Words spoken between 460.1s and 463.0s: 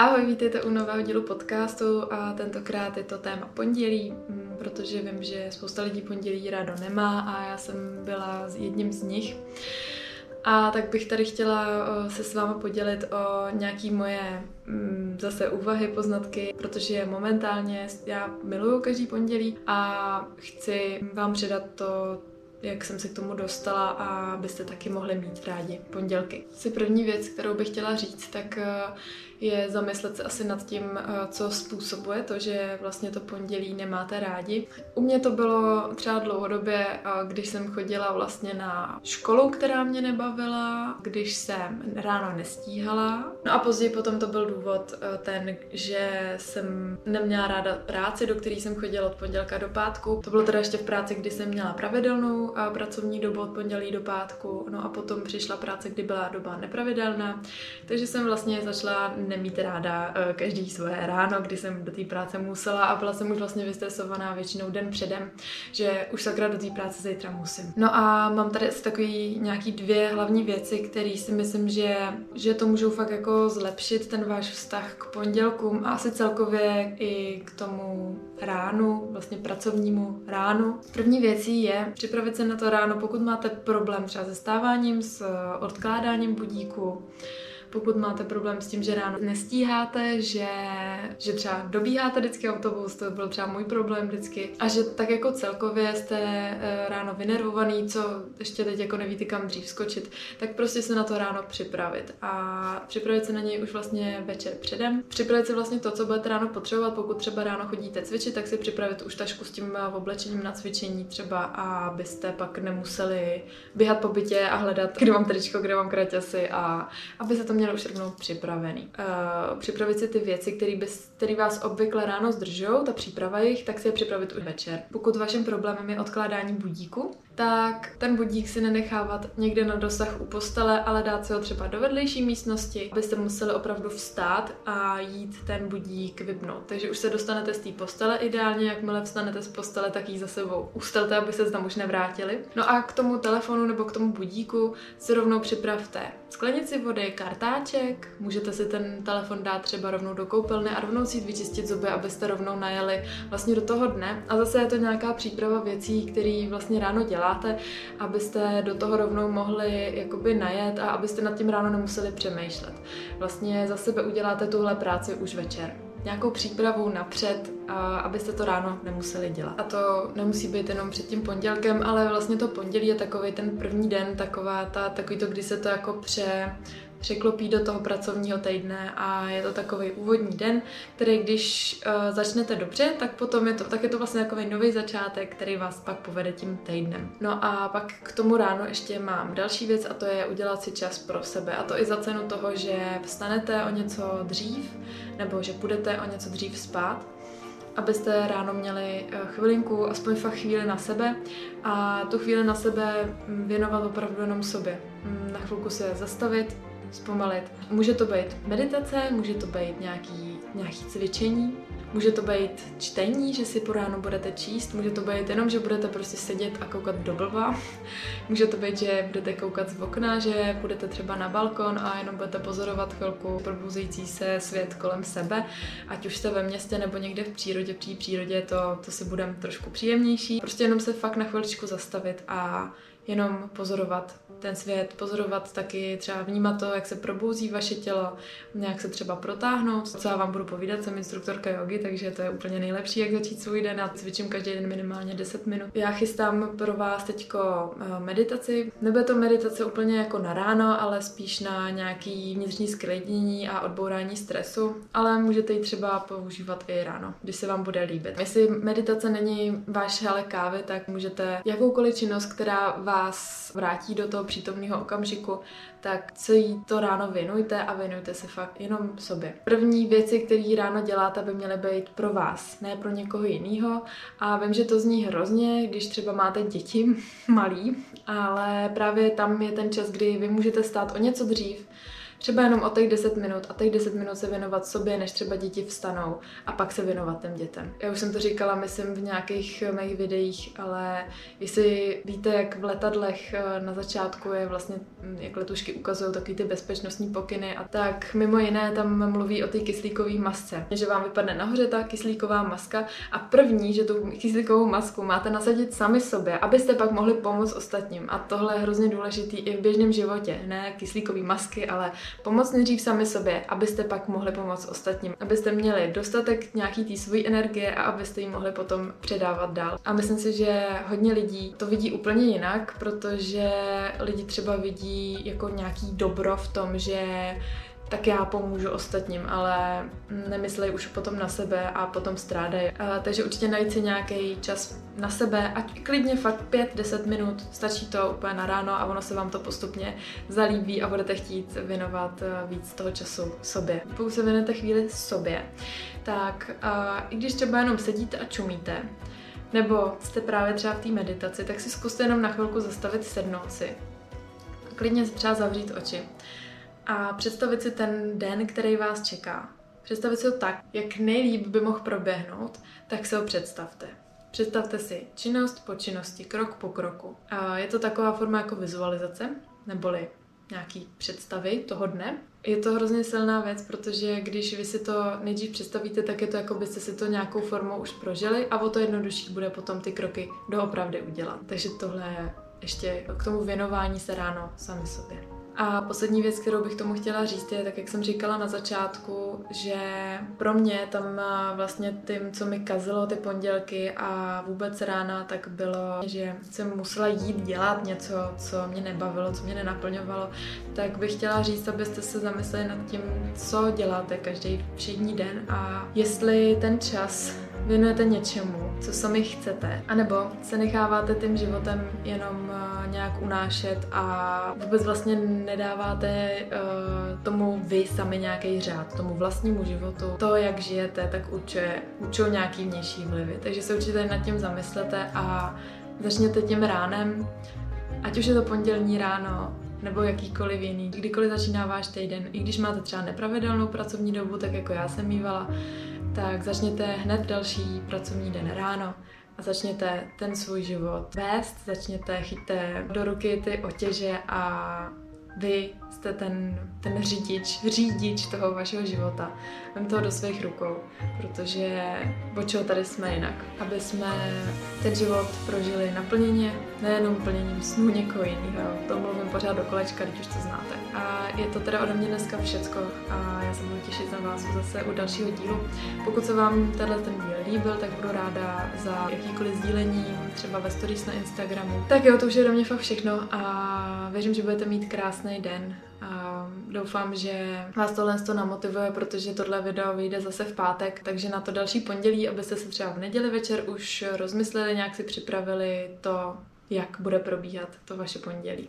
už to znáte. A je to teda ode mě dneska všecko